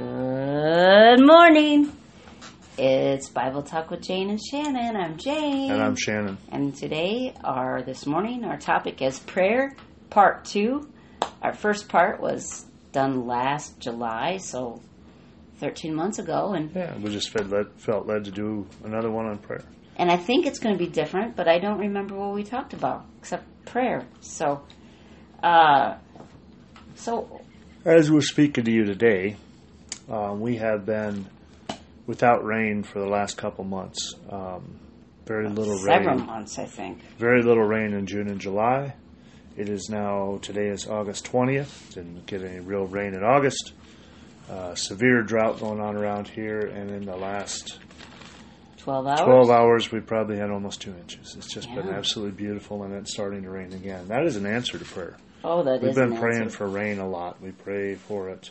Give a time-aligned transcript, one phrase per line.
[0.00, 1.92] Good morning.
[2.78, 4.96] It's Bible Talk with Jane and Shannon.
[4.96, 5.70] I'm Jane.
[5.70, 6.38] And I'm Shannon.
[6.50, 9.76] And today, our this morning, our topic is prayer,
[10.08, 10.88] part two.
[11.42, 14.80] Our first part was done last July, so
[15.58, 19.26] 13 months ago, and Yeah, we just felt led, felt led to do another one
[19.26, 19.64] on prayer.
[19.98, 22.72] and I think it's going to be different, but I don't remember what we talked
[22.72, 24.06] about except prayer.
[24.22, 24.62] So,
[25.42, 25.98] uh,
[26.94, 27.42] so
[27.84, 29.36] As we're speaking to you today,
[30.10, 31.26] uh, we have been
[32.06, 34.14] without rain for the last couple months.
[34.28, 34.78] Um,
[35.26, 36.26] very little several rain.
[36.26, 37.00] months, I think.
[37.18, 38.94] Very little rain in June and July.
[39.56, 41.92] It is now today is August twentieth.
[41.94, 43.72] Didn't get any real rain in August.
[44.50, 47.78] Uh, severe drought going on around here, and in the last
[48.78, 49.20] 12 hours.
[49.20, 51.36] 12 hours, we probably had almost two inches.
[51.36, 54.08] It's just been absolutely beautiful, and it's starting to rain again.
[54.08, 55.16] That is an answer to prayer.
[55.44, 56.56] Oh, that We've been an praying answer.
[56.56, 57.40] for rain a lot.
[57.40, 58.50] We pray for it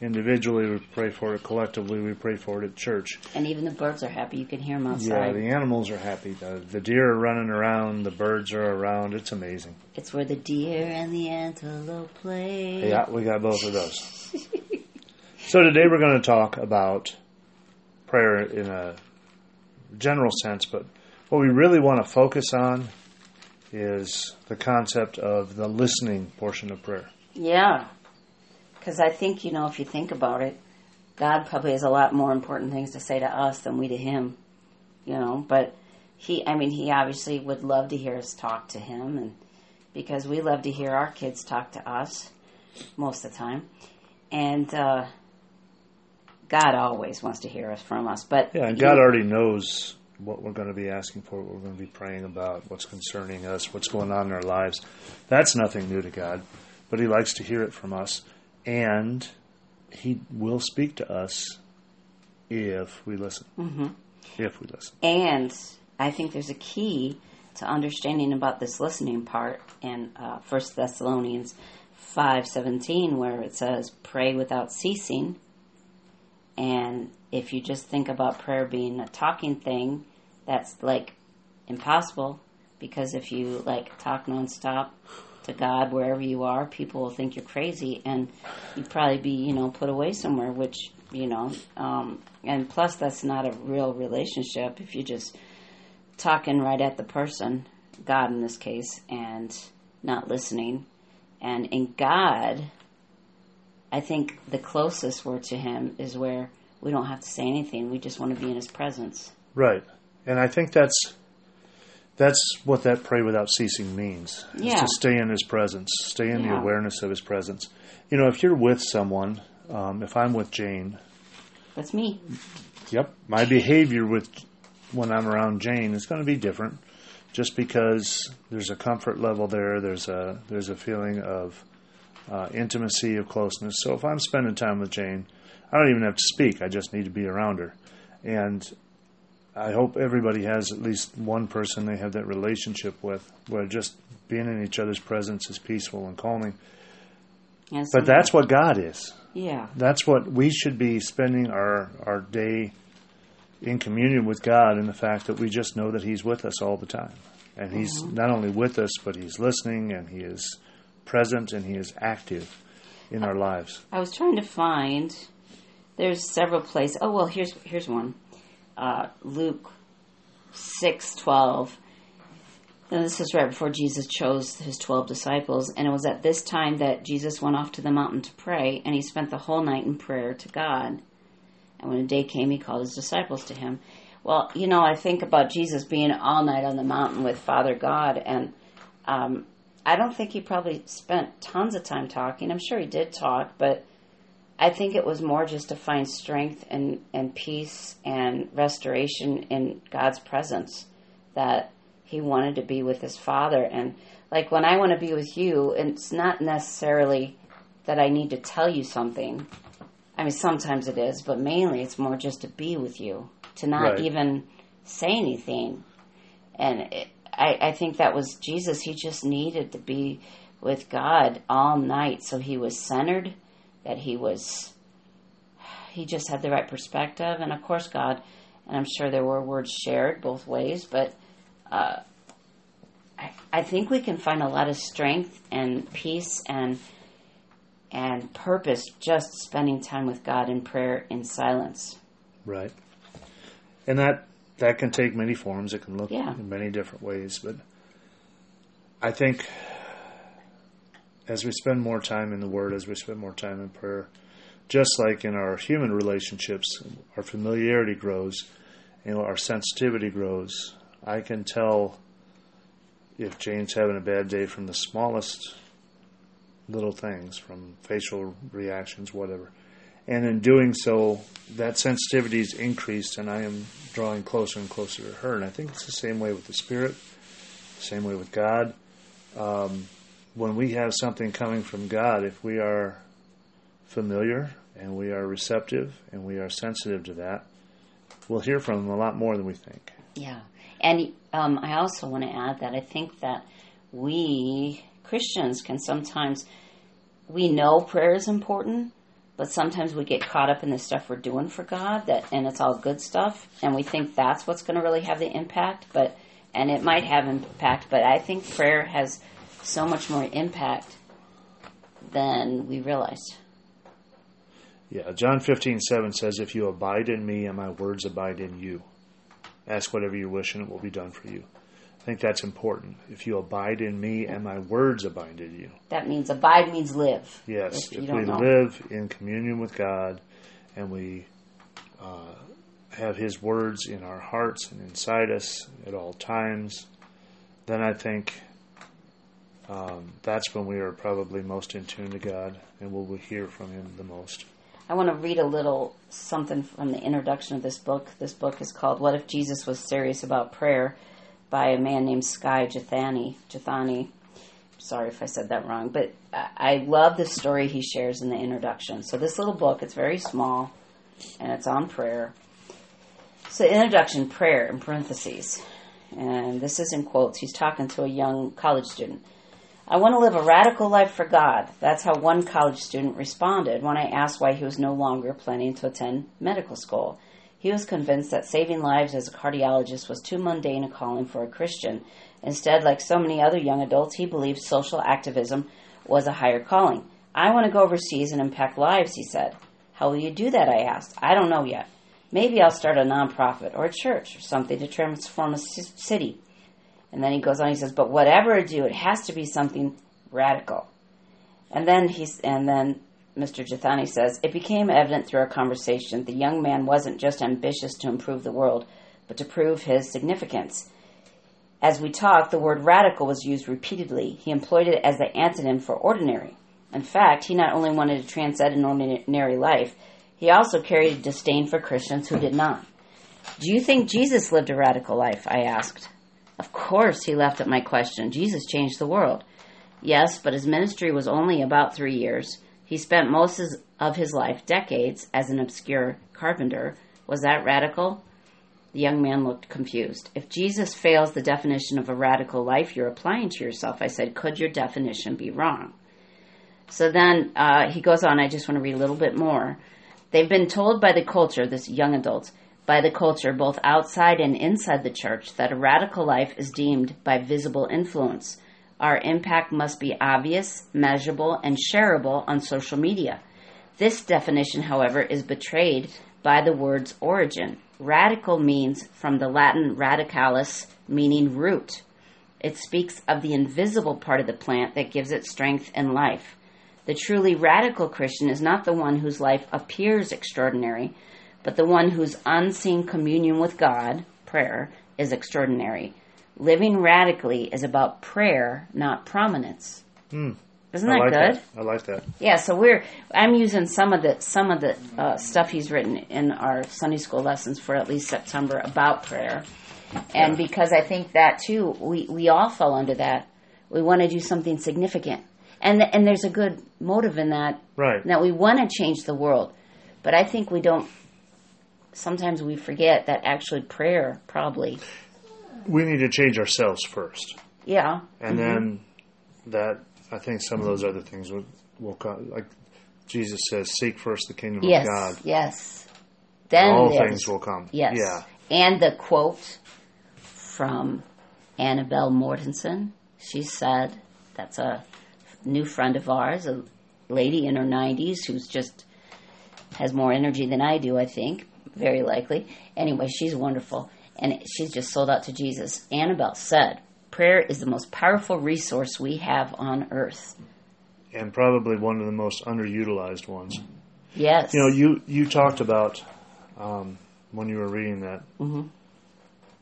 [0.00, 3.18] individually, we pray for it collectively, we pray for it at church.
[3.34, 4.38] And even the birds are happy.
[4.38, 5.08] You can hear them outside.
[5.08, 6.32] Yeah, the animals are happy.
[6.32, 9.14] The, the deer are running around, the birds are around.
[9.14, 9.76] It's amazing.
[9.94, 12.88] It's where the deer and the antelope play.
[12.88, 14.32] Yeah, we got both of those.
[15.46, 17.14] so today we're going to talk about
[18.06, 18.96] prayer in a
[19.98, 20.84] general sense, but
[21.28, 22.88] what we really want to focus on
[23.72, 27.08] is the concept of the listening portion of prayer.
[27.34, 27.86] Yeah.
[28.80, 30.58] Because I think, you know, if you think about it,
[31.16, 33.96] God probably has a lot more important things to say to us than we to
[33.96, 34.36] Him.
[35.04, 35.74] You know, but
[36.16, 39.34] He, I mean, He obviously would love to hear us talk to Him, and
[39.94, 42.30] because we love to hear our kids talk to us
[42.96, 43.68] most of the time.
[44.32, 45.06] And uh,
[46.48, 48.24] God always wants to hear us from us.
[48.24, 51.54] But Yeah, and you- God already knows what we're going to be asking for, what
[51.54, 54.80] we're going to be praying about, what's concerning us, what's going on in our lives.
[55.28, 56.42] That's nothing new to God,
[56.90, 58.22] but He likes to hear it from us,
[58.66, 59.26] and
[59.92, 61.58] He will speak to us
[62.48, 63.46] if we listen.
[63.58, 63.88] Mm-hmm.
[64.38, 64.96] If we listen.
[65.02, 65.52] And
[65.98, 67.18] I think there's a key
[67.56, 71.54] to understanding about this listening part in uh, Thessalonians
[72.16, 75.36] 5.17 where it says, pray without ceasing.
[76.56, 80.04] And if you just think about prayer being a talking thing,
[80.46, 81.14] that's like
[81.68, 82.40] impossible
[82.78, 84.90] because if you like talk nonstop
[85.52, 88.28] to God wherever you are, people will think you're crazy and
[88.76, 93.24] you'd probably be, you know, put away somewhere, which, you know, um, and plus that's
[93.24, 95.36] not a real relationship if you're just
[96.16, 97.66] talking right at the person,
[98.04, 99.56] God in this case, and
[100.02, 100.86] not listening.
[101.40, 102.64] And in God,
[103.92, 106.50] I think the closest we're to Him is where
[106.80, 107.90] we don't have to say anything.
[107.90, 109.32] We just want to be in His presence.
[109.54, 109.82] Right.
[110.26, 111.14] And I think that's
[112.16, 114.44] that's what that pray without ceasing means.
[114.54, 114.80] is Yeah.
[114.80, 117.68] to stay in his presence, stay in the awareness of his presence.
[118.10, 119.40] You know, if you're with someone,
[119.70, 120.98] um, if I'm with Jane,
[121.76, 122.20] That's me.
[122.90, 123.14] Yep.
[123.28, 124.28] My behavior with
[124.92, 126.78] when I'm around Jane is going to be different,
[127.32, 129.80] just because there's a comfort level there.
[129.80, 131.64] There's a there's a feeling of
[132.30, 133.76] uh, intimacy of closeness.
[133.78, 135.26] So if I'm spending time with Jane,
[135.72, 136.60] I don't even have to speak.
[136.60, 137.74] I just need to be around her,
[138.24, 138.68] and
[139.54, 143.94] I hope everybody has at least one person they have that relationship with, where just
[144.28, 146.54] being in each other's presence is peaceful and calming.
[147.72, 152.20] And But that's what God is yeah, that's what we should be spending our, our
[152.20, 152.72] day
[153.62, 156.60] in communion with God in the fact that we just know that He's with us
[156.62, 157.12] all the time.
[157.56, 158.12] And He's uh-huh.
[158.12, 160.58] not only with us, but He's listening and He is
[161.04, 162.62] present and He is active
[163.10, 163.84] in our lives.
[163.92, 165.14] I was trying to find.
[165.96, 166.96] There's several places.
[167.00, 168.14] Oh well, here's here's one.
[168.80, 169.70] Uh, Luke
[170.52, 171.76] six twelve.
[172.90, 176.42] And this is right before Jesus chose his twelve disciples, and it was at this
[176.42, 179.62] time that Jesus went off to the mountain to pray, and he spent the whole
[179.62, 181.02] night in prayer to God.
[181.78, 183.80] And when the day came, he called his disciples to him.
[184.24, 187.74] Well, you know, I think about Jesus being all night on the mountain with Father
[187.74, 188.54] God, and
[189.04, 189.46] um,
[189.84, 192.50] I don't think he probably spent tons of time talking.
[192.50, 193.84] I'm sure he did talk, but
[194.60, 199.80] I think it was more just to find strength and, and peace and restoration in
[199.90, 200.84] God's presence
[201.34, 201.72] that
[202.04, 203.64] he wanted to be with his father.
[203.64, 203.94] And
[204.30, 207.38] like when I want to be with you, it's not necessarily
[207.86, 209.46] that I need to tell you something.
[210.18, 213.66] I mean, sometimes it is, but mainly it's more just to be with you, to
[213.66, 214.00] not Right.
[214.00, 214.46] even
[214.84, 215.84] say anything.
[216.56, 218.82] And it, I, I think that was Jesus.
[218.82, 220.20] He just needed to be
[220.60, 222.22] with God all night.
[222.22, 223.32] So he was centered,
[223.84, 224.72] that he was,
[225.90, 227.36] he just had the right perspective.
[227.40, 228.22] And of course, God,
[228.66, 231.14] and I'm sure there were words shared both ways, but
[231.70, 231.96] uh,
[233.18, 236.78] I, I think we can find a lot of strength and peace and
[237.92, 241.98] and purpose just spending time with God in prayer in silence.
[242.46, 242.70] Right.
[243.86, 244.28] And that
[244.58, 245.74] that can take many forms.
[245.74, 246.32] It can look Yeah.
[246.34, 247.56] in many different ways, but
[249.02, 249.44] I think
[251.30, 254.08] as we spend more time in the Word, as we spend more time in prayer,
[254.68, 256.82] just like in our human relationships,
[257.16, 258.48] our familiarity grows,
[259.04, 260.74] know, our sensitivity grows.
[261.06, 261.98] I can tell
[263.16, 265.54] if Jane's having a bad day from the smallest
[266.68, 269.52] little things, from facial reactions, whatever.
[270.08, 271.20] And in doing so,
[271.54, 275.36] that sensitivity is increased, and I am drawing closer and closer to her.
[275.36, 276.96] And I think it's the same way with the Spirit,
[277.78, 278.74] same way with God.
[279.36, 279.86] Um,
[280.34, 282.96] when we have something coming from God, if we are
[283.86, 287.44] familiar and we are receptive and we are sensitive to that,
[288.28, 289.92] we'll hear from Him a lot more than we think.
[290.14, 290.40] Yeah.
[290.80, 293.44] And um, I also want to add that I think that
[293.92, 296.46] we Christians can sometimes,
[297.28, 298.92] we know prayer is important,
[299.36, 302.46] but sometimes we get caught up in the stuff we're doing for God that, and
[302.46, 305.86] it's all good stuff, and we think that's what's going to really have the impact,
[305.92, 306.16] but,
[306.54, 309.20] and it might have impact, but I think prayer has
[309.62, 310.96] so much more impact
[312.12, 313.22] than we realize.
[314.90, 318.58] Yeah, John fifteen seven says, If you abide in me and my words abide in
[318.58, 318.82] you,
[319.68, 321.44] ask whatever you wish and it will be done for you.
[322.00, 322.96] I think that's important.
[323.10, 325.70] If you abide in me and my words abide in you.
[325.90, 327.42] That means abide means live.
[327.46, 328.38] Yes, If if, we know.
[328.38, 330.20] live in communion with God
[330.76, 331.26] and we
[332.00, 332.34] uh,
[332.92, 336.86] have His words in our hearts and inside us at all times,
[337.66, 338.32] then I think
[339.70, 343.46] um, that's when we are probably most in tune to God and we'll we hear
[343.46, 344.44] from Him the most.
[344.88, 348.08] I want to read a little something from the introduction of this book.
[348.18, 350.96] This book is called What If Jesus Was Serious About Prayer
[351.50, 353.36] by a man named Skye Jethani.
[353.48, 354.08] Jethani.
[354.78, 358.36] Sorry if I said that wrong, but I love the story he shares in the
[358.36, 359.04] introduction.
[359.04, 360.72] So this little book, it's very small
[361.38, 362.32] and it's on prayer.
[363.50, 365.62] So introduction prayer in parentheses.
[366.16, 367.38] And this is in quotes.
[367.38, 369.22] He's talking to a young college student.
[369.92, 371.68] I want to live a radical life for God.
[371.80, 375.74] That's how one college student responded when I asked why he was no longer planning
[375.74, 377.18] to attend medical school.
[377.58, 381.42] He was convinced that saving lives as a cardiologist was too mundane a calling for
[381.42, 382.04] a Christian.
[382.40, 385.66] Instead, like so many other young adults, he believed social activism
[386.06, 387.04] was a higher calling.
[387.34, 389.56] I want to go overseas and impact lives, he said.
[389.94, 390.68] How will you do that?
[390.68, 391.16] I asked.
[391.20, 391.88] I don't know yet.
[392.30, 396.38] Maybe I'll start a nonprofit or a church or something to transform a city.
[397.12, 397.68] And then he goes on.
[397.68, 399.96] He says, "But whatever I do, it has to be something
[400.30, 400.86] radical."
[401.70, 403.00] And then he's and then
[403.36, 403.64] Mr.
[403.64, 408.08] Jethani says, "It became evident through our conversation the young man wasn't just ambitious to
[408.08, 408.86] improve the world,
[409.28, 410.90] but to prove his significance."
[411.82, 414.32] As we talked, the word radical was used repeatedly.
[414.32, 416.56] He employed it as the antonym for ordinary.
[416.92, 419.94] In fact, he not only wanted to transcend an ordinary life,
[420.36, 422.84] he also carried a disdain for Christians who did not.
[423.60, 425.46] Do you think Jesus lived a radical life?
[425.46, 426.08] I asked.
[426.60, 428.30] Of course, he laughed at my question.
[428.30, 429.44] Jesus changed the world.
[430.02, 432.58] Yes, but his ministry was only about three years.
[432.84, 433.62] He spent most
[433.98, 436.98] of his life, decades, as an obscure carpenter.
[437.26, 438.22] Was that radical?
[438.92, 440.28] The young man looked confused.
[440.34, 444.34] If Jesus fails the definition of a radical life you're applying to yourself, I said,
[444.34, 445.94] could your definition be wrong?
[446.90, 449.78] So then uh, he goes on, I just want to read a little bit more.
[450.30, 452.52] They've been told by the culture, this young adults,
[452.90, 457.14] by the culture, both outside and inside the church, that a radical life is deemed
[457.22, 458.58] by visible influence.
[458.98, 463.38] Our impact must be obvious, measurable, and shareable on social media.
[463.98, 466.10] This definition, however, is betrayed
[466.42, 467.78] by the word's origin.
[468.00, 472.02] Radical means from the Latin radicalis, meaning root.
[472.58, 476.56] It speaks of the invisible part of the plant that gives it strength and life.
[477.06, 481.14] The truly radical Christian is not the one whose life appears extraordinary,
[481.62, 486.14] but the one whose unseen communion with God, prayer, is extraordinary.
[486.56, 490.02] Living radically is about prayer, not prominence.
[490.30, 490.52] Hmm.
[490.92, 491.62] Isn't I that like good?
[491.74, 491.78] that.
[491.78, 492.24] I like that.
[492.40, 496.16] Yeah, so we're I'm using some of the some of the uh, stuff he's written
[496.16, 499.62] in our Sunday school lessons for at least September about prayer,
[500.34, 503.46] and because I think that too we we all fall under that.
[503.88, 505.44] We want to do something significant,
[505.80, 508.26] and and there's a good motive in that Right.
[508.26, 509.72] that we want to change the world,
[510.24, 511.08] but I think we don't.
[512.12, 514.98] Sometimes we forget that actually prayer probably
[515.86, 517.56] We need to change ourselves first.
[517.84, 518.74] yeah And mm-hmm.
[518.74, 519.00] then
[519.66, 520.00] that,
[520.32, 521.64] I think some of those other things will,
[521.98, 522.50] will come.
[522.50, 522.66] Like
[523.26, 525.44] Jesus says, seek first the kingdom yes of God.
[525.44, 526.00] yes
[526.70, 527.88] then All things will come.
[527.92, 528.16] Yes.
[528.16, 528.44] Yeah.
[528.70, 529.78] And the quote
[530.36, 531.22] from
[531.78, 533.10] Annabelle Mortensen.
[533.38, 534.14] She said,
[534.54, 535.04] that's a
[535.64, 536.84] new friend of ours, a
[537.28, 539.04] lady in her 90s who's just
[539.96, 542.66] has more energy than I do, I think, very likely.
[542.96, 544.10] Anyway, she's wonderful.
[544.38, 546.06] And she's just sold out to Jesus.
[546.10, 550.56] Annabelle said, Prayer is the most powerful resource we have on earth.
[551.32, 553.78] And probably one of the most underutilized ones.
[554.34, 554.74] Yes.
[554.74, 556.22] You know, you, you talked about
[556.78, 557.18] um,
[557.52, 558.82] when you were reading that hmm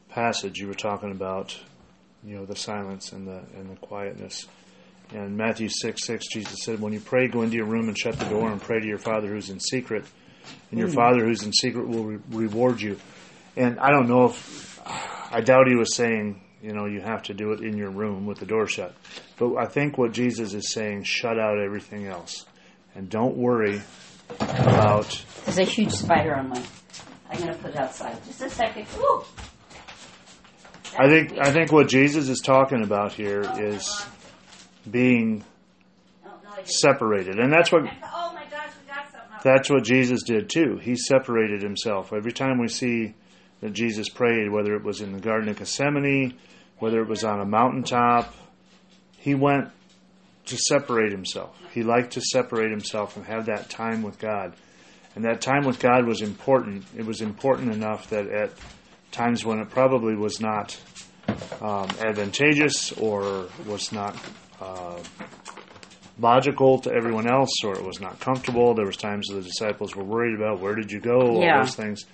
[0.08, 1.56] passage, you were talking about,
[2.24, 4.46] you know, the silence and the and the quietness.
[5.12, 8.18] And Matthew six six, Jesus said, "When you pray, go into your room and shut
[8.18, 10.04] the door and pray to your Father who's in secret,
[10.70, 10.94] and your hmm.
[10.94, 12.98] Father who's in secret will re- reward you."
[13.56, 14.80] And I don't know if
[15.30, 18.26] I doubt he was saying, you know, you have to do it in your room
[18.26, 18.94] with the door shut.
[19.38, 22.46] But I think what Jesus is saying, shut out everything else,
[22.94, 23.80] and don't worry
[24.40, 26.62] about There's a huge spider on my.
[27.30, 28.16] I'm going to put it outside.
[28.24, 28.86] Just a second.
[28.98, 29.24] Ooh.
[30.98, 34.06] I think I think what Jesus is talking about here oh, is
[34.90, 35.44] being
[36.64, 39.20] separated, and that's what Oh my gosh, we got something.
[39.20, 39.26] Up.
[39.42, 40.78] That's what Jesus did too.
[40.80, 42.12] He separated himself.
[42.12, 43.14] Every time we see
[43.60, 46.34] that Jesus prayed, whether it was in the Garden of Gethsemane,
[46.78, 48.34] whether it was on a mountaintop,
[49.18, 49.70] he went
[50.46, 51.56] to separate himself.
[51.72, 54.54] He liked to separate himself and have that time with God.
[55.14, 56.84] And that time with God was important.
[56.96, 58.52] It was important enough that at
[59.10, 60.78] times when it probably was not
[61.60, 64.16] um, advantageous or was not
[64.60, 64.98] uh,
[66.18, 68.74] logical to everyone else or it was not comfortable.
[68.74, 71.62] There was times the disciples were worried about where did you go, all Yeah.
[71.62, 72.04] those things.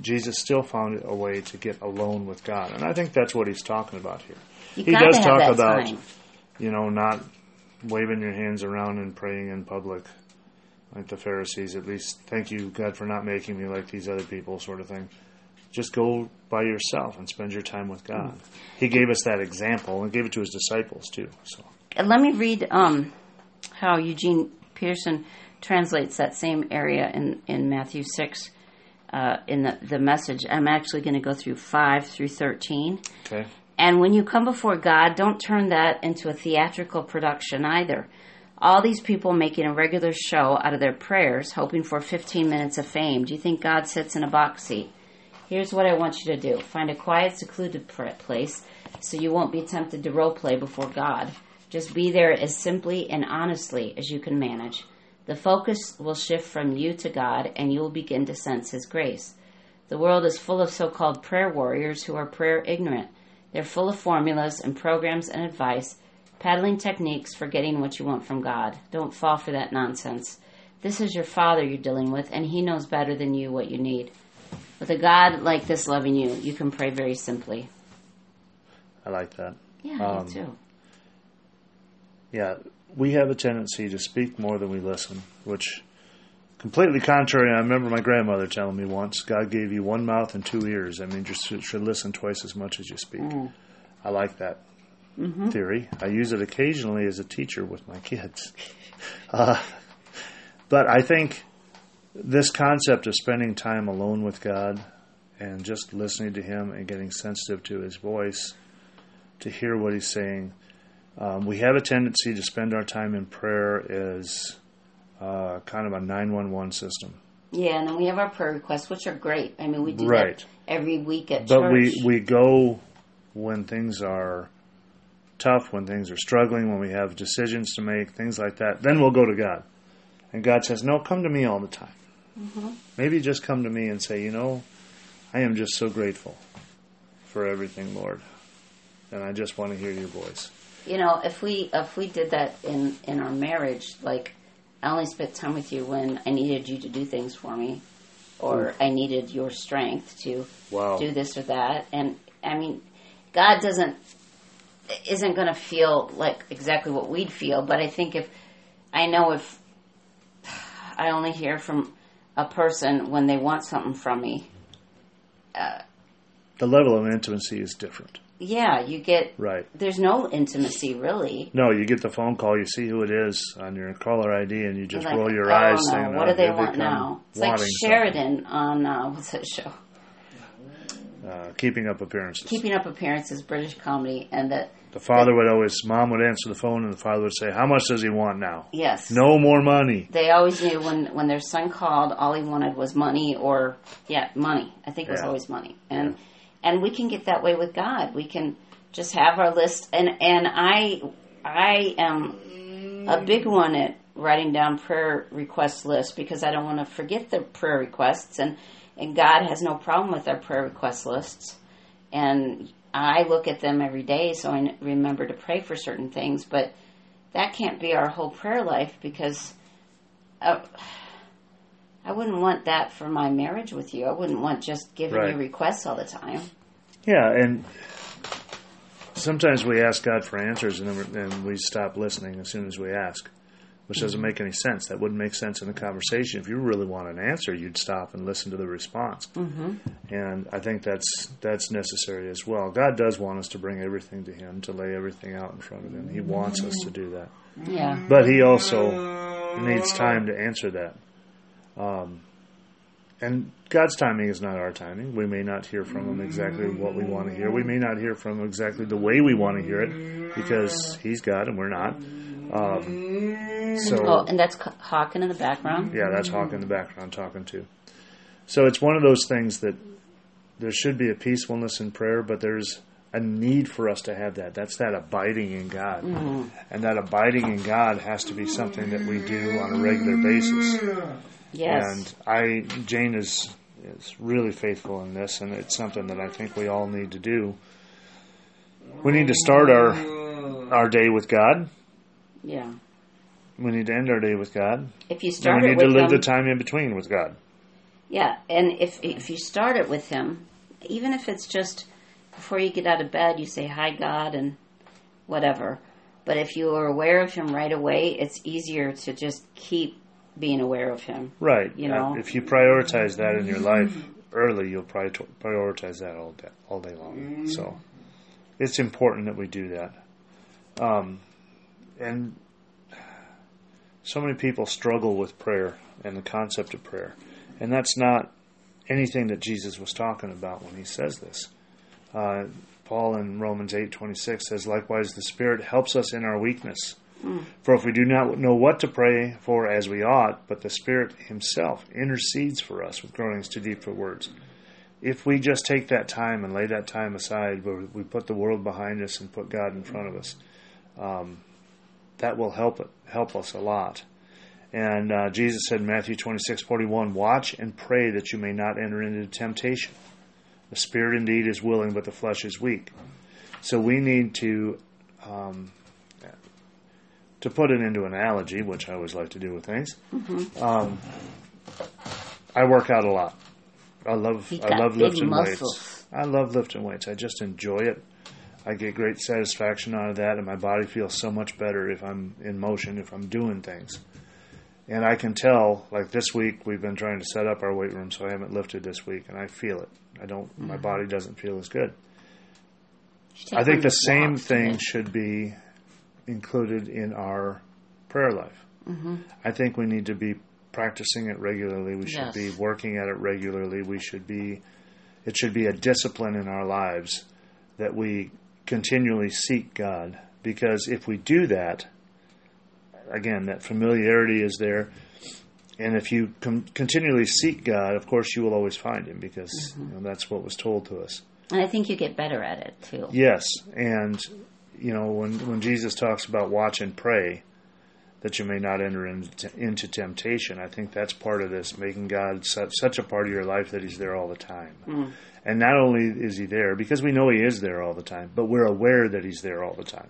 [0.00, 2.72] Jesus still found a way to get alone with God.
[2.72, 4.36] And I think that's what he's talking about here.
[4.76, 5.88] You he does talk about
[6.58, 7.22] you know, not
[7.84, 10.04] waving your hands around and praying in public
[10.94, 14.22] like the Pharisees, at least thank you, God, for not making me like these other
[14.24, 15.08] people, sort of thing.
[15.72, 18.38] Just go by yourself and spend your time with God.
[18.76, 21.28] He gave us that example and gave it to his disciples too.
[21.44, 21.64] So
[21.96, 23.10] And let me read um,
[23.70, 25.24] how Eugene Peterson
[25.60, 28.50] translates that same area in, in Matthew 6
[29.12, 30.40] uh, in the, the message.
[30.48, 33.00] I'm actually going to go through 5 through 13.
[33.26, 33.46] okay.
[33.78, 38.06] And when you come before God, don't turn that into a theatrical production either.
[38.58, 42.78] All these people making a regular show out of their prayers, hoping for 15 minutes
[42.78, 43.24] of fame.
[43.24, 44.92] Do you think God sits in a box seat?
[45.48, 48.64] Here's what I want you to do find a quiet, secluded place
[49.00, 51.32] so you won't be tempted to role play before God.
[51.72, 54.84] Just be there as simply and honestly as you can manage.
[55.24, 58.84] The focus will shift from you to God, and you will begin to sense His
[58.84, 59.32] grace.
[59.88, 63.08] The world is full of so called prayer warriors who are prayer ignorant.
[63.52, 65.96] They're full of formulas and programs and advice,
[66.40, 68.76] paddling techniques for getting what you want from God.
[68.90, 70.40] Don't fall for that nonsense.
[70.82, 73.78] This is your Father you're dealing with, and He knows better than you what you
[73.78, 74.10] need.
[74.78, 77.70] With a God like this loving you, you can pray very simply.
[79.06, 79.54] I like that.
[79.82, 80.58] Yeah, Um, me too.
[82.32, 82.56] Yeah,
[82.96, 85.82] we have a tendency to speak more than we listen, which
[86.58, 87.50] completely contrary.
[87.54, 91.00] I remember my grandmother telling me once, God gave you one mouth and two ears.
[91.00, 93.22] I mean, you should, listen twice as much as you speak.
[94.04, 94.60] I like that
[95.50, 95.88] theory.
[96.00, 98.52] I use it occasionally as a teacher with my kids.
[99.30, 99.60] Uh,
[100.68, 101.42] but I think
[102.14, 104.80] this concept of spending time alone with God
[105.40, 108.54] and just listening to Him and getting sensitive to His voice
[109.40, 110.52] to hear what He's saying.
[111.18, 114.56] Um, we have a tendency to spend our time in prayer as
[115.20, 117.14] uh, kind of a 911 system.
[117.50, 119.54] Yeah, and then we have our prayer requests, which are great.
[119.58, 120.38] I mean, we do Right.
[120.38, 121.72] that every week at But church.
[121.72, 122.80] we, we go
[123.34, 124.48] when things are
[125.38, 128.80] tough, when things are struggling, when we have decisions to make, things like that.
[128.82, 129.64] Then we'll go to God.
[130.32, 131.92] And God says, No, come to me all the time.
[132.40, 132.68] Mm-hmm.
[132.96, 134.62] Maybe just come to me and say, You know,
[135.34, 136.36] I am just so grateful
[137.26, 138.22] for everything, Lord.
[139.10, 140.50] And I just want to hear your voice.
[140.86, 144.32] You know, if we if we did that in in our marriage, like
[144.82, 147.80] I only spent time with you when I needed you to do things for me,
[148.38, 148.82] or hmm.
[148.82, 150.96] I needed your strength to Wow.
[150.98, 152.82] do this or that, and I mean,
[153.32, 153.96] God doesn't
[155.08, 158.28] isn't going to feel like exactly what we'd feel, but I think if
[158.92, 159.58] I know if
[160.98, 161.92] I only hear from
[162.36, 164.50] a person when they want something from me,
[165.54, 165.82] uh,
[166.58, 168.18] The level of intimacy is different.
[168.38, 169.66] Yeah, you get Right.
[169.74, 171.50] there's no intimacy really.
[171.54, 174.64] No, you get the phone call, you see who it is on your caller ID,
[174.64, 176.54] and you just Like, roll your oh, eyes no, saying, what "Oh, do they here
[176.54, 177.20] want now?
[177.30, 179.70] It's like Sheridan on uh, what's that show?
[181.26, 182.48] Uh, keeping up appearances.
[182.48, 186.54] Keeping Up Appearances, British comedy, and that the father would always, mom would answer the
[186.56, 189.62] phone, and the father would say, "How much does he want now?" yes, No more
[189.62, 190.08] money.
[190.10, 193.76] they always knew when when their son called, all he wanted was money or
[194.08, 194.74] yeah, money.
[194.84, 195.28] I think it was Yeah.
[195.28, 196.16] always money, and
[196.62, 198.14] and we can get that way with God.
[198.14, 198.56] We can
[198.92, 201.00] just have our list, and and I
[201.44, 206.78] I am a big one at writing down prayer request lists because I don't want
[206.78, 208.56] to forget the prayer requests, and
[208.96, 211.56] and God has no problem with our prayer request lists,
[212.12, 216.44] and I look at them every day so I remember to pray for certain things,
[216.44, 216.72] but
[217.32, 219.54] that can't be our whole prayer life because.
[220.40, 220.60] Uh,
[222.04, 224.06] I wouldn't want that for my marriage with you.
[224.06, 225.32] I wouldn't want just giving Right.
[225.32, 226.40] you requests all the time.
[227.04, 227.64] Yeah, and
[229.14, 232.66] sometimes we ask God for answers and then we- and we stop listening as soon
[232.66, 233.28] as we ask,
[233.86, 234.86] which doesn't make any sense.
[234.88, 236.40] That wouldn't make sense in a conversation.
[236.40, 239.28] If you really want an answer, you'd stop and listen to the response.
[239.34, 239.74] Mm-hmm.
[240.10, 242.70] And I think that's that's necessary as well.
[242.70, 245.86] God does want us to bring everything to Him, to lay everything out in front
[245.86, 246.08] of Him.
[246.08, 247.28] He wants us to do that,
[247.70, 247.98] Yeah.
[248.08, 250.96] but He also needs time to answer that.
[251.76, 252.20] Um,
[253.20, 255.14] and God's timing is not our timing.
[255.14, 257.50] We may not hear from Him exactly what we want to hear.
[257.50, 260.96] We may not hear from Him exactly the way we want to hear it because
[261.02, 261.94] He's God and we're not.
[262.52, 265.94] Um, so, Oh, and that's Hawking in the background.
[265.94, 267.64] yeah, that's Hawk in the background talking too.
[268.46, 269.76] So it's one of those things that
[270.58, 272.80] there should be a peacefulness in prayer, but there's
[273.14, 274.52] a need for us to have that.
[274.54, 276.02] That's that abiding in God.
[276.70, 280.16] And that abiding in God has to be something that we do on a regular
[280.18, 280.82] basis.
[281.52, 281.84] Yes.
[281.86, 283.54] And I, Jane is
[283.84, 287.18] is really faithful in this, and it's something that I think we all need to
[287.18, 287.54] do.
[289.02, 289.92] We need to start our
[290.72, 291.68] our day with God.
[292.42, 292.72] yeah.
[293.58, 294.88] We need to end our day with God.
[295.10, 297.08] If you And start we it need to live them, the time in between with
[297.08, 297.36] God.
[298.08, 300.46] yeah, and if if you start it with Him,
[300.88, 301.84] even if it's just
[302.34, 304.56] before you get out of bed, you say hi God and
[305.26, 305.78] whatever.
[306.24, 310.00] But if you are aware of Him right away, it's easier to just keep
[310.38, 311.32] being aware of Him.
[311.40, 311.76] Right.
[311.76, 312.16] You know?
[312.18, 313.96] If you prioritize that in your life
[314.32, 317.46] early, you'll prioritize that all day, all day long.
[317.48, 317.78] So
[318.58, 319.94] it's important that we do that.
[320.80, 321.20] Um,
[322.00, 322.34] and
[324.02, 327.14] so many people struggle with prayer and the concept of prayer,
[327.60, 328.32] and that's not
[328.88, 331.48] anything that Jesus was talking about when he says this.
[332.12, 332.44] Uh,
[332.84, 336.96] Paul in Romans eight twenty six says, "Likewise, the Spirit helps us in our weakness."
[337.62, 340.70] For if we do not know what to pray for as we ought, but the
[340.70, 344.28] Spirit Himself intercedes for us with groanings too deep for words.
[345.00, 348.34] If we just take that time and lay that time aside, where we put the
[348.34, 350.36] world behind us and put God in front of us,
[350.98, 351.38] um,
[352.18, 354.04] that will help help us a lot.
[354.72, 358.38] And uh, Jesus said in Matthew twenty six forty one, "Watch and pray that you
[358.38, 359.92] may not enter into temptation.
[360.70, 362.90] The spirit indeed is willing, but the flesh is weak."
[363.60, 364.78] So we need to
[365.24, 365.72] um,
[367.42, 369.96] to put it into an analogy, which I always like to do with things,
[370.60, 370.98] um,
[372.54, 373.38] I work out a lot.
[374.06, 375.78] I love I love lifting muscles.
[375.78, 376.06] weights.
[376.12, 377.06] I love lifting weights.
[377.08, 378.02] I just enjoy it.
[378.66, 382.02] I get great satisfaction out of that, and my body feels so much better if
[382.02, 383.98] I'm in motion, if I'm doing things.
[384.88, 387.92] And I can tell, like this week, we've been trying to set up our weight
[387.92, 389.88] room, so I haven't lifted this week, and I feel it.
[390.20, 390.56] I don't.
[390.58, 390.82] My Mm-hmm.
[390.82, 391.92] body doesn't feel as good.
[393.52, 395.54] I think the same thing should be
[396.26, 397.62] included in our
[398.08, 398.64] prayer life.
[398.88, 399.16] Mm-hmm.
[399.44, 400.34] I think we need to be
[400.72, 401.94] practicing it regularly.
[401.94, 402.34] We should Yes.
[402.34, 403.82] be working at it regularly.
[403.82, 404.60] We should be.
[405.24, 407.24] It should be a discipline in our lives
[407.78, 408.30] that we
[408.66, 410.18] continually seek God.
[410.42, 411.86] Because if we do that,
[413.10, 414.90] again, that familiarity is there.
[415.78, 419.74] And if you com- continually seek God, of course, you will always find Him because
[419.78, 421.22] you know, that's what was told to us.
[421.50, 423.08] And I think you get better at it too.
[423.12, 423.44] Yes,
[423.76, 424.18] and
[424.78, 427.42] you know when when Jesus talks about watch and pray,
[428.20, 430.58] that you may not enter into, into temptation.
[430.58, 433.70] I think that's part of this, making God such, such a part of your life
[433.72, 434.76] that He's there all the time.
[434.86, 435.12] Mm.
[435.44, 438.30] And not only is He there because we know He is there all the time,
[438.34, 440.08] but we're aware that He's there all the time.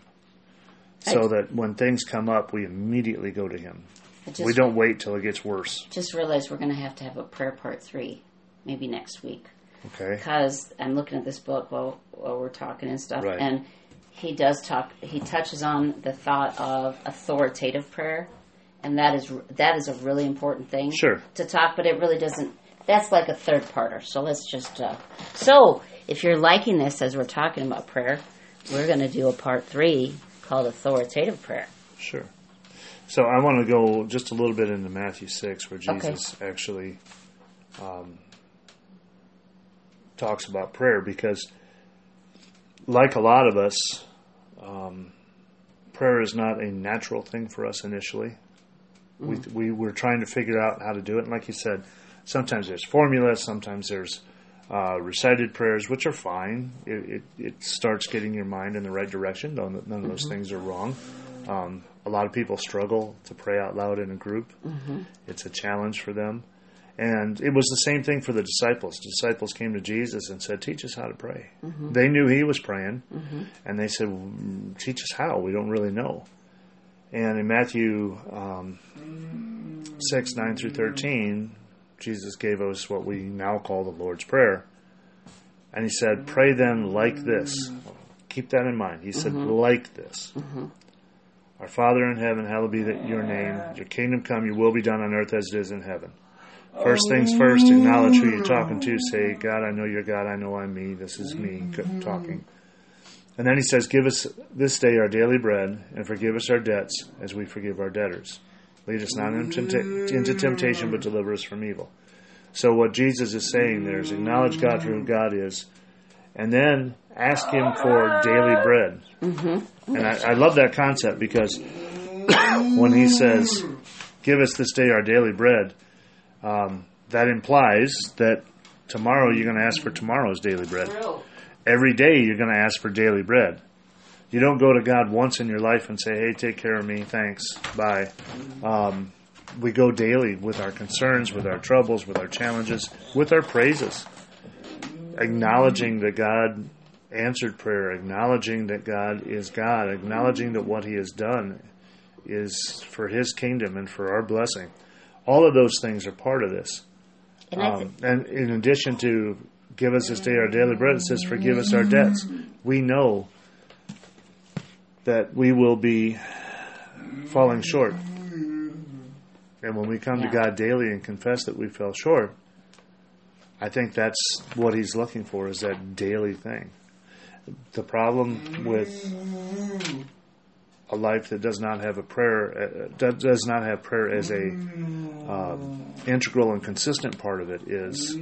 [1.00, 3.84] So I- that when things come up, we immediately go to Him.
[4.26, 5.84] Just, We don't wait till it gets worse.
[5.90, 8.22] just realize we're going to have to have a prayer part three,
[8.64, 9.46] maybe next week.
[9.86, 10.14] Okay.
[10.14, 13.40] because I'm looking at this book while while we're talking and stuff, Right.
[13.40, 13.64] and
[14.22, 14.92] he does talk.
[15.00, 18.28] He touches on the thought of authoritative prayer,
[18.84, 21.20] and that is that is a really important thing Sure.
[21.34, 21.74] to talk.
[21.76, 22.56] But it really doesn't.
[22.86, 24.02] That's like a third parter.
[24.02, 24.80] So let's just.
[24.80, 24.96] Uh,
[25.34, 28.20] so if you're liking this as we're talking about prayer,
[28.72, 31.66] we're going to do a part three called authoritative prayer.
[31.98, 32.24] Sure.
[33.08, 36.98] So I want to go just a little bit into Matthew 6, where Jesus actually
[37.80, 38.18] um,
[40.16, 41.46] talks about prayer, because,
[42.86, 43.74] like a lot of us,
[44.62, 45.12] um,
[45.92, 48.36] prayer is not a natural thing for us initially.
[49.18, 51.22] We, we were trying to figure out how to do it.
[51.22, 51.84] And like you said,
[52.24, 54.20] sometimes there's formulas, sometimes there's
[54.70, 56.72] uh, recited prayers, which are fine.
[56.86, 59.54] It, it, it starts getting your mind in the right direction.
[59.54, 60.96] None, none of those things are wrong.
[61.46, 64.52] Um, a lot of people struggle to pray out loud in a group.
[65.28, 66.42] It's a challenge for them.
[66.98, 68.98] And it was the same thing for the disciples.
[68.98, 71.50] The disciples came to Jesus and said, Teach us how to pray.
[71.92, 73.02] They knew he was praying,
[73.64, 75.38] and they said, "Mm, Teach us how.
[75.38, 76.26] We don't really know.
[77.12, 78.78] And in Matthew um,
[80.10, 81.50] 6, 9 through 13,
[81.98, 84.64] Jesus gave us what we now call the Lord's Prayer.
[85.72, 87.70] And he said, Pray then like this.
[88.28, 89.02] Keep that in mind.
[89.02, 90.32] He said, like this.
[91.60, 93.60] Our Father in heaven, hallowed be that your name.
[93.76, 96.12] Your kingdom come, your will be done on earth as it is in heaven.
[96.80, 98.98] First things first, acknowledge who you're talking to.
[99.10, 100.26] Say, God, I know you're God.
[100.26, 100.94] I know I'm me.
[100.94, 101.64] This is me
[102.00, 102.44] talking.
[103.38, 106.58] And then he says, Give us this day our daily bread, and forgive us our
[106.58, 108.40] debts as we forgive our debtors.
[108.86, 111.90] Lead us not into temptation, but deliver us from evil.
[112.52, 115.66] So, what Jesus is saying there is acknowledge God for who God is,
[116.34, 119.02] and then ask Him for daily bread.
[119.22, 119.96] Mm-hmm.
[119.96, 123.64] And I, I love that concept because when He says,
[124.22, 125.74] Give us this day our daily bread,
[126.42, 128.42] um, that implies that
[128.88, 130.88] tomorrow you're going to ask for tomorrow's daily bread
[131.66, 133.60] every day you're going to ask for daily bread.
[134.30, 136.86] You don't go to God once in your life and say, "Hey, take care of
[136.86, 138.10] me, thanks, bye."
[138.62, 139.12] Um,
[139.60, 144.06] we go daily with our concerns, with our troubles, with our challenges, with our praises,
[145.18, 146.68] acknowledging that God
[147.10, 151.62] answered prayer, acknowledging that God is God, acknowledging that what He has done
[152.24, 154.70] is for His kingdom and for our blessing.
[155.26, 156.82] All of those things are part of this.
[157.50, 159.36] And Um, and in addition to
[159.76, 162.26] give us this day our daily bread, it says forgive us our debts.
[162.64, 163.28] We know
[165.04, 166.18] that we will be
[167.26, 167.94] falling short.
[169.64, 170.30] And when we come Yeah.
[170.30, 172.34] to God daily and confess that we fell short,
[173.60, 174.18] I think that's
[174.56, 176.70] what he's looking for is that daily thing.
[177.72, 178.90] The problem with
[180.92, 184.30] a life that does not have a prayer uh, does does not have prayer as
[184.30, 184.50] a
[185.28, 188.16] um, integral and consistent part of it is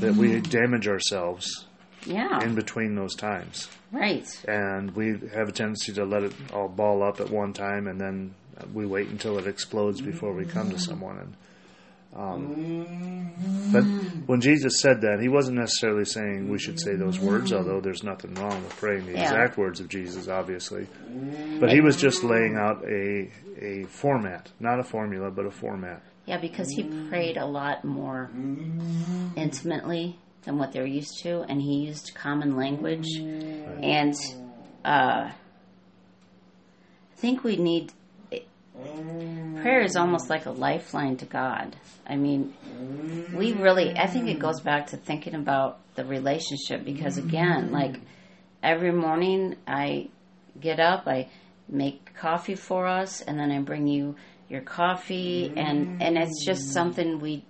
[0.00, 1.66] that we damage ourselves
[2.06, 3.68] yeah, in between those times.
[3.92, 4.28] Right.
[4.46, 8.00] and we have a tendency to let it all ball up at one time and
[8.00, 8.34] then
[8.72, 11.34] we wait until it explodes before we come to someone and
[12.16, 13.72] um, mm-hmm.
[13.72, 13.84] but
[14.26, 17.82] when Jesus said that, he wasn't necessarily saying we should say those words, although mm-hmm.
[17.82, 19.22] there's nothing wrong with praying the Yeah.
[19.22, 20.82] exact words of Jesus, obviously.
[20.82, 21.60] Mm-hmm.
[21.60, 26.02] But he was just laying out a a format, not a formula, but a format.
[26.26, 28.30] Yeah, because he prayed a lot more
[29.36, 33.06] intimately than what they're used to, and he used common language.
[33.18, 34.14] And
[34.84, 35.32] uh, I
[37.16, 37.92] think we need
[39.60, 41.76] prayer is almost like a lifeline to God.
[42.06, 42.54] I mean,
[43.32, 48.00] we really, I think it goes back to thinking about the relationship because, again, like
[48.62, 50.08] every morning I
[50.58, 51.28] get up, I
[51.68, 54.16] make coffee for us, and then I bring you
[54.48, 57.44] your coffee, and, and it's just something we,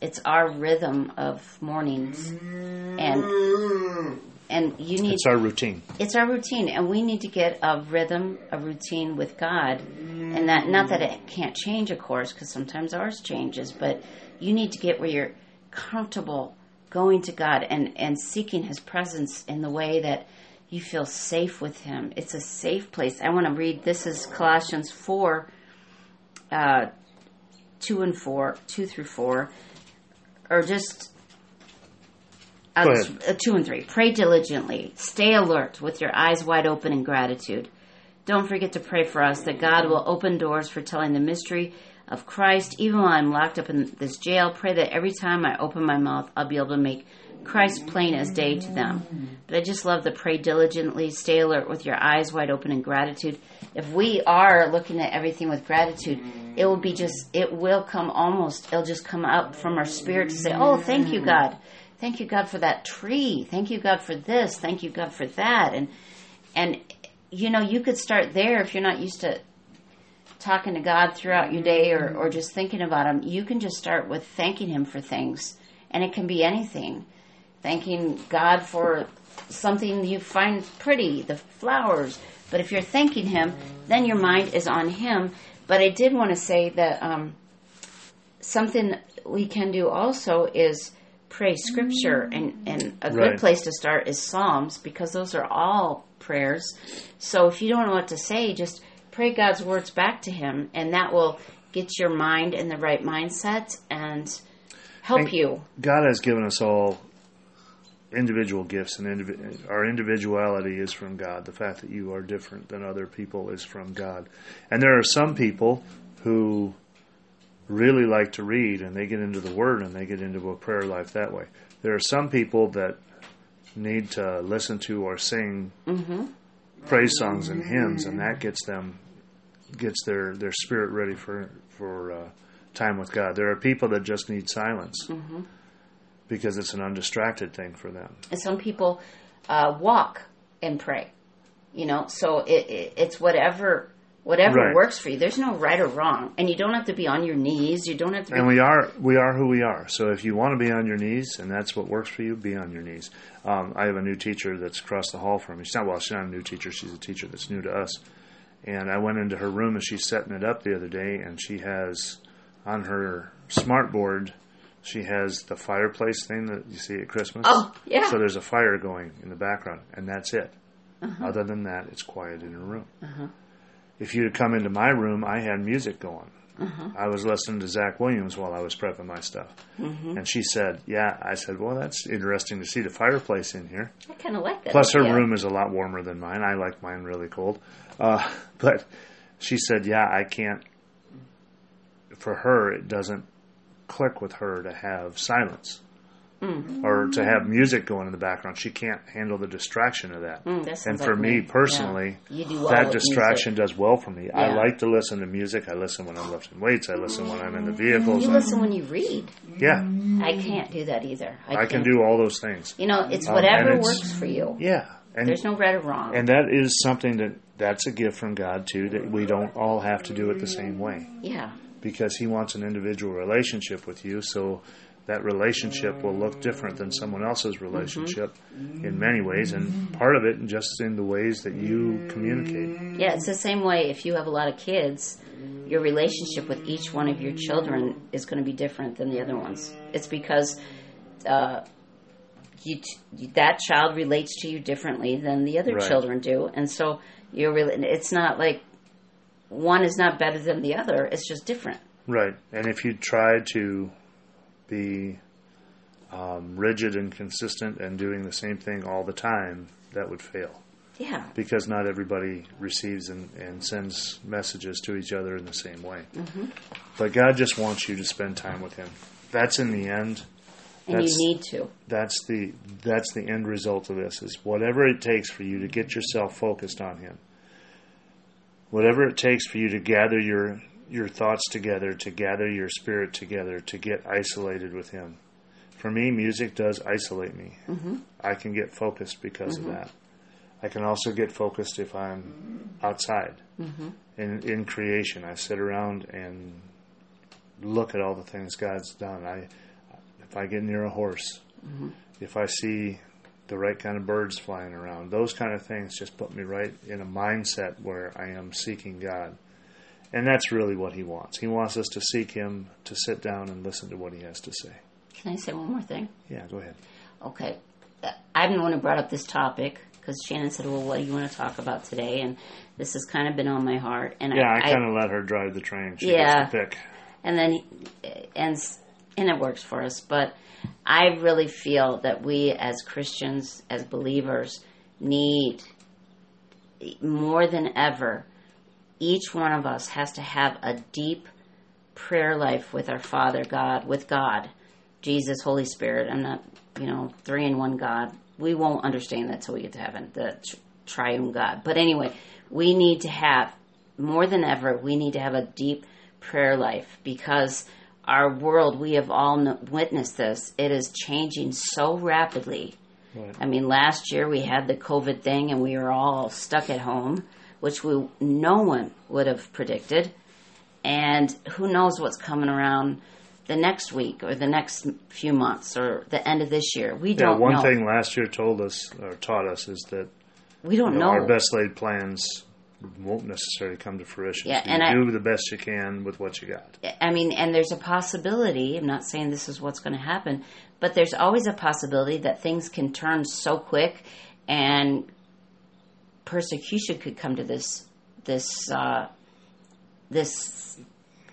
[0.00, 2.32] it's our rhythm of mornings.
[2.98, 3.22] And,
[4.52, 5.82] and you need It's our routine.
[5.98, 9.80] it's our routine and we need to get a rhythm a routine with god.
[10.36, 14.02] And that not that it can't change of course because sometimes ours changes but
[14.38, 15.32] you need to get where you're
[15.70, 16.54] comfortable
[16.90, 20.26] going to god and and seeking his presence in the way that
[20.68, 22.14] you feel safe with him.
[22.16, 23.20] It's a safe place.
[23.20, 25.50] I want to read this is colossians 4
[26.50, 26.86] uh
[27.80, 29.50] 2 and 4 2 through 4
[30.50, 31.10] or just
[33.28, 33.82] uh, two and three.
[33.82, 34.92] Pray diligently.
[34.96, 37.68] Stay alert with your eyes wide open in gratitude.
[38.24, 41.74] Don't forget to pray for us that God will open doors for telling the mystery
[42.08, 42.76] of Christ.
[42.78, 45.98] Even while I'm locked up in this jail, pray that every time I open my
[45.98, 47.06] mouth, I'll be able to make
[47.44, 49.02] Christ plain as day to them.
[49.48, 52.80] But I just love the pray diligently, stay alert with your eyes wide open in
[52.82, 53.38] gratitude.
[53.74, 56.20] If we are looking at everything with gratitude,
[56.56, 60.28] it will be just, it will come almost, it'll just come up from our spirit
[60.28, 61.56] to say, Oh, thank you, God.
[62.02, 63.46] Thank you, God, for that tree.
[63.48, 64.58] Thank you, God, for this.
[64.58, 65.72] Thank you, God, for that.
[65.72, 65.86] And,
[66.52, 66.80] and,
[67.30, 69.38] you know, you could start there if you're not used to
[70.40, 73.22] talking to God throughout your day or, or just thinking about Him.
[73.22, 75.56] You can just start with thanking Him for things.
[75.92, 77.06] And it can be anything.
[77.62, 79.06] Thanking God for
[79.48, 82.18] something you find pretty, the flowers.
[82.50, 83.54] But if you're thanking Him,
[83.86, 85.30] then your mind is on Him.
[85.68, 87.36] But I did want to say that um,
[88.40, 90.90] something we can do also is
[91.32, 93.38] pray scripture and, and a good Right.
[93.38, 96.62] place to start is psalms because those are all prayers
[97.18, 100.68] so if you don't know what to say just pray god's words back to him
[100.74, 101.38] and that will
[101.72, 104.40] get your mind in the right mindset and
[105.00, 106.98] help And- you God has given us all
[108.14, 111.46] individual gifts and indivi- our individuality is from God.
[111.46, 114.28] The fact that you are different than other people is from God.
[114.70, 115.82] And there are some people
[116.22, 116.74] who
[117.72, 120.56] really like to read and they get into the Word and they get into a
[120.56, 121.46] prayer life that way.
[121.82, 122.98] There are some people that
[123.74, 125.72] need to listen to or sing
[126.86, 128.98] praise songs and hymns, and that gets them
[129.76, 132.28] gets their their spirit ready for for uh,
[132.74, 133.34] time with God.
[133.36, 135.08] There are people that just need silence
[136.28, 138.14] because it's an undistracted thing for them.
[138.30, 139.00] And some people
[139.48, 140.22] uh, walk
[140.62, 141.10] and pray.
[141.74, 143.90] You know, so it, it, it's whatever
[144.24, 144.74] whatever Right.
[144.74, 145.18] works for you.
[145.18, 147.86] There's no right or wrong, and you don't have to be on your knees.
[147.86, 148.38] You don't have to be.
[148.38, 149.88] And we are we are who we are.
[149.88, 152.36] So if you want to be on your knees and that's what works for you,
[152.36, 153.10] be on your knees.
[153.44, 155.64] Um, I have a new teacher that's across the hall from me.
[155.64, 156.70] She's not well, she's not a new teacher.
[156.70, 157.98] She's a teacher that's new to us.
[158.64, 161.40] And I went into her room and she's setting it up the other day, and
[161.42, 162.18] she has
[162.64, 164.32] on her smart board,
[164.82, 167.44] she has the fireplace thing that you see at Christmas.
[167.48, 168.08] Oh, yeah.
[168.08, 170.52] So there's a fire going in the background, and that's it.
[171.20, 172.84] Other than that, it's quiet in her room.
[173.98, 176.30] If you'd come into my room, I had music going.
[176.96, 179.52] I was listening to Zach Williams while I was prepping my stuff.
[179.78, 181.16] And she said, Yeah.
[181.20, 183.90] I said, Well, that's interesting to see the fireplace in here.
[184.08, 184.70] I kind of like that.
[184.70, 186.42] Plus, her room is a lot warmer than mine.
[186.42, 187.58] I like mine really cold.
[187.98, 188.28] Uh,
[188.58, 188.84] but
[189.38, 190.62] she said, Yeah, I can't.
[192.18, 193.24] For her, it doesn't
[193.88, 195.80] click with her to have silence
[196.42, 196.84] Hmm.
[196.84, 198.58] or to have music going in the background.
[198.58, 200.44] She can't handle the distraction of that.
[200.44, 201.42] Mm, that and for like me me.
[201.42, 202.46] personally, Yeah.
[202.50, 204.28] Well that distraction does well for me.
[204.28, 205.68] I like to listen to music.
[205.68, 206.90] I listen when I'm lifting weights.
[206.90, 208.24] I listen when I'm in the vehicles.
[208.24, 209.30] You listen when you read.
[209.56, 209.82] Yeah,
[210.24, 211.38] I can't do that either.
[211.48, 212.74] I, I can do all those things.
[212.76, 214.56] You know, it's Um, whatever and it's- works for you.
[214.58, 216.16] Yeah, and There's no right or wrong.
[216.16, 218.88] and that is something that that's a gift from God too.
[218.88, 221.52] That we don't all have to do it the same way yeah.
[221.80, 224.22] because He wants an individual relationship with you.
[224.22, 224.62] So
[225.06, 228.34] that relationship will look different than someone else's relationship
[228.82, 232.70] in many ways, and part of it just in the ways that you communicate.
[232.96, 235.18] Yeah, it's the same way if you have a lot of kids,
[235.66, 239.20] your relationship with each one of your children is going to be different than the
[239.20, 239.72] other ones.
[239.92, 240.60] It's because
[241.26, 241.60] uh,
[242.64, 245.88] you t- that child relates to you differently than the other Right.
[245.88, 247.00] children do, and so
[247.32, 247.74] you're really.
[247.86, 248.62] It's not like
[249.48, 251.04] one is not better than the other.
[251.06, 251.80] It's just different.
[252.06, 252.34] Right.
[252.52, 253.90] And if you try to
[254.68, 255.18] be
[256.10, 260.62] um, rigid and consistent and doing the same thing all the time, that would fail.
[260.98, 261.24] Yeah.
[261.34, 266.02] Because not everybody receives and, and sends messages to each other in the same way.
[266.14, 266.46] Mm-hmm.
[266.98, 268.88] But God just wants you to spend time with Him.
[269.30, 270.22] That's in the end.
[270.86, 271.68] And That's- you need to.
[271.88, 274.20] That's the that's the end result of this.
[274.22, 277.18] Is whatever it takes for you to get yourself focused on Him.
[278.70, 280.60] Whatever it takes for you to gather your
[280.92, 285.16] your thoughts together, to gather your spirit together, to get isolated with Him.
[285.78, 287.56] For me, music does isolate me.
[287.66, 287.96] Mm-hmm.
[288.20, 289.90] I can get focused because of that.
[290.62, 293.88] I can also get focused if I'm outside Mm-hmm.
[294.16, 295.24] in in creation.
[295.24, 296.60] I sit around and
[297.62, 299.24] look at all the things God's done.
[299.26, 299.48] I
[300.22, 301.88] if I get near a horse, Mm-hmm.
[302.20, 302.98] if I see
[303.48, 306.72] the right kind of birds flying around, those kind of things just put me right
[306.86, 309.36] in a mindset where I am seeking God.
[310.12, 311.38] And that's really what he wants.
[311.38, 314.40] He wants us to seek him, to sit down and listen to what he has
[314.40, 314.72] to say.
[315.14, 316.08] Can I say one more thing?
[316.28, 316.74] Yeah, go ahead.
[317.24, 317.56] Okay.
[318.34, 321.12] I'm the one who brought up this topic because Shannon said, "Well, what do you
[321.12, 322.36] want to talk about today?" And
[322.76, 324.16] this has kind of been on my heart.
[324.20, 325.96] And Yeah, I, I kind of let her drive the train.
[325.98, 326.46] She Yeah.
[326.46, 326.76] pick.
[327.24, 327.60] and then
[328.34, 328.56] and
[329.16, 330.00] and it works for us.
[330.00, 330.34] But
[330.84, 334.64] I really feel that we, as Christians, as believers,
[334.98, 335.62] need
[337.00, 338.24] more than ever.
[339.02, 341.26] Each one of us has to have a deep
[341.96, 344.48] prayer life with our Father God, with God,
[345.00, 346.08] Jesus, Holy Spirit.
[346.08, 346.44] I'm not,
[346.78, 348.12] you know, three in one God.
[348.38, 351.62] We won't understand that till we get to heaven, the tr- triune God.
[351.64, 352.14] But anyway,
[352.48, 353.52] we need to have
[353.98, 354.76] more than ever.
[354.76, 355.84] We need to have a deep
[356.20, 357.64] prayer life because
[358.04, 360.52] our world, we have all witnessed this.
[360.56, 362.76] It is changing so rapidly.
[363.16, 363.34] Right.
[363.40, 366.80] I mean, last year we had the COVID thing and we were all stuck at
[366.80, 367.24] home,
[367.62, 370.10] which we no one would have predicted.
[370.84, 373.00] And who knows what's coming around
[373.46, 376.96] the next week or the next few months or the end of this year?
[376.96, 377.62] We Yeah, don't one know.
[377.62, 380.08] thing last year told us or taught us is that
[380.64, 381.20] we don't you know, know.
[381.20, 382.26] our best laid plans
[382.98, 384.50] won't necessarily come to fruition.
[384.50, 386.78] Yeah, So and I- do the best you can with what you got.
[387.00, 390.42] I mean, and there's a possibility, I'm not saying this is what's going to happen,
[390.80, 394.02] but there's always a possibility that things can turn so quick
[394.48, 395.04] and
[396.24, 397.86] persecution could come to this
[398.24, 399.08] this uh,
[400.10, 400.78] this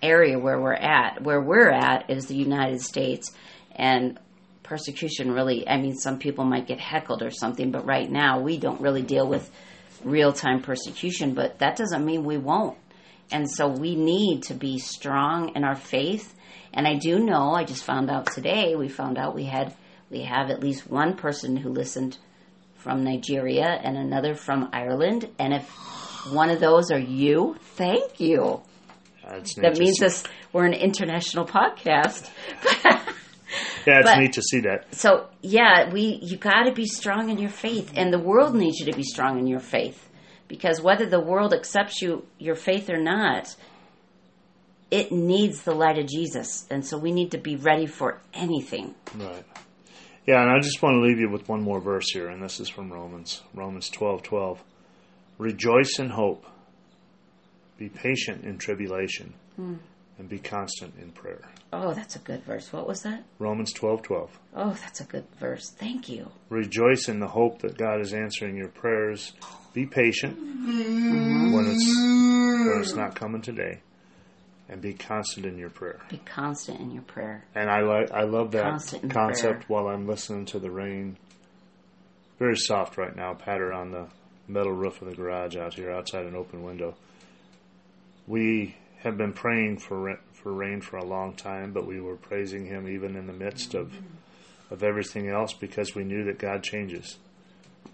[0.02, 1.22] area where we're at.
[1.22, 3.32] Where we're at is the United States,
[3.74, 4.18] and
[4.62, 8.56] persecution really, I mean, some people might get heckled or something, but right now we
[8.56, 9.50] don't really deal with
[10.04, 12.78] real time persecution, but that doesn't mean we won't.
[13.32, 16.34] And so we need to be strong in our faith.
[16.72, 19.74] And I do know, I just found out today, we found out we had
[20.08, 22.18] we have at least one person who listened
[22.80, 25.28] from Nigeria and another from Ireland.
[25.38, 25.68] And if
[26.32, 28.60] one of those are you, thank you.
[29.26, 32.28] That's That means us we're an international podcast.
[33.86, 34.94] Yeah, it's but- neat to see that.
[34.94, 38.78] so yeah, we you got to be strong in your faith, and the world needs
[38.78, 40.08] you to be strong in your faith,
[40.48, 43.56] because whether the world accepts you your faith or not,
[44.90, 48.94] it needs the light of Jesus, and so we need to be ready for anything.
[49.16, 49.44] Right.
[50.26, 52.60] Yeah, and I just want to leave you with one more verse here, and this
[52.60, 54.62] is from Romans, Romans twelve twelve.
[55.38, 56.44] Rejoice in hope.
[57.78, 59.76] Be patient in tribulation, hmm.
[60.18, 61.40] and be constant in prayer.
[61.72, 62.70] Oh, that's a good verse.
[62.72, 63.24] What was that?
[63.38, 64.38] Romans twelve twelve.
[64.54, 65.70] Oh, that's a good verse.
[65.70, 66.30] Thank you.
[66.50, 69.32] Rejoice in the hope that God is answering your prayers.
[69.72, 71.52] Be patient mm-hmm.
[71.52, 73.80] when it's when it's not coming today,
[74.70, 75.98] and be constant in your prayer.
[76.08, 77.44] Be constant in your prayer.
[77.54, 78.64] And I like I love that
[79.10, 81.16] concept while I'm listening to the rain.
[82.38, 84.06] Very soft right now, patter on the
[84.48, 86.94] metal roof of the garage out here, outside an open window.
[88.26, 92.64] We have been praying for for rain for a long time, but we were praising
[92.66, 93.92] Him even in the midst of
[94.70, 97.18] of everything else because we knew that God changes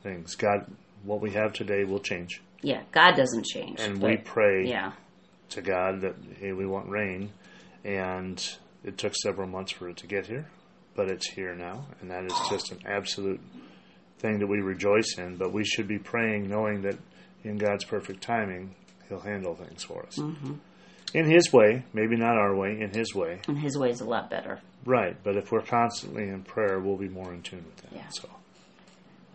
[0.02, 0.34] things.
[0.34, 0.70] God,
[1.04, 3.80] what we have today will change, Yeah, God doesn't change.
[3.80, 4.92] and but- we pray Yeah,
[5.50, 7.32] to God that hey, we want rain,
[7.84, 8.42] and
[8.84, 10.46] it took several months for it to get here,
[10.94, 13.40] but it's here now, and that is just an absolute
[14.18, 15.36] thing that we rejoice in.
[15.36, 16.96] But we should be praying, knowing that
[17.44, 18.74] in God's perfect timing,
[19.08, 20.54] He'll handle things for us mm-hmm.
[21.14, 24.04] in His way, maybe not our way, in His way, and His way is a
[24.06, 24.60] lot better.
[24.84, 25.16] right?
[25.22, 27.92] But if we're constantly in prayer, we'll be more in tune with that.
[27.92, 28.08] Yeah.
[28.10, 28.28] So.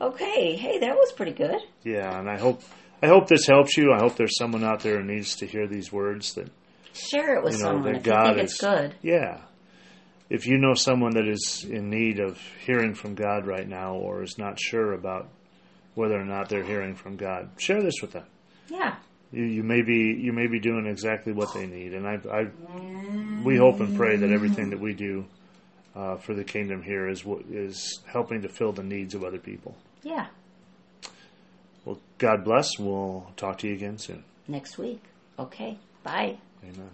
[0.01, 1.61] Okay, hey, that was pretty good.
[1.83, 2.63] Yeah, and I hope
[3.01, 3.91] I hope this helps you.
[3.91, 6.49] I hope there's someone out there who needs to hear these words that
[6.93, 8.95] Share it with you know someone that if God you think is it's good.
[9.01, 9.41] Yeah.
[10.29, 14.23] If you know someone that is in need of hearing from God right now or
[14.23, 15.29] is not sure about
[15.95, 18.25] whether or not they're hearing from God, share this with them.
[18.69, 18.95] Yeah.
[19.31, 22.47] You, you may be you may be doing exactly what they need, and I, I
[23.43, 25.25] we hope and pray that everything that we do
[25.95, 29.39] uh, for the kingdom here is what is helping to fill the needs of other
[29.39, 29.75] people.
[30.03, 30.27] Yeah.
[31.85, 32.77] Well, God bless.
[32.77, 34.23] We'll talk to you again soon.
[34.47, 35.03] Next week.
[35.39, 35.77] Okay.
[36.03, 36.37] Bye.
[36.63, 36.91] Amen.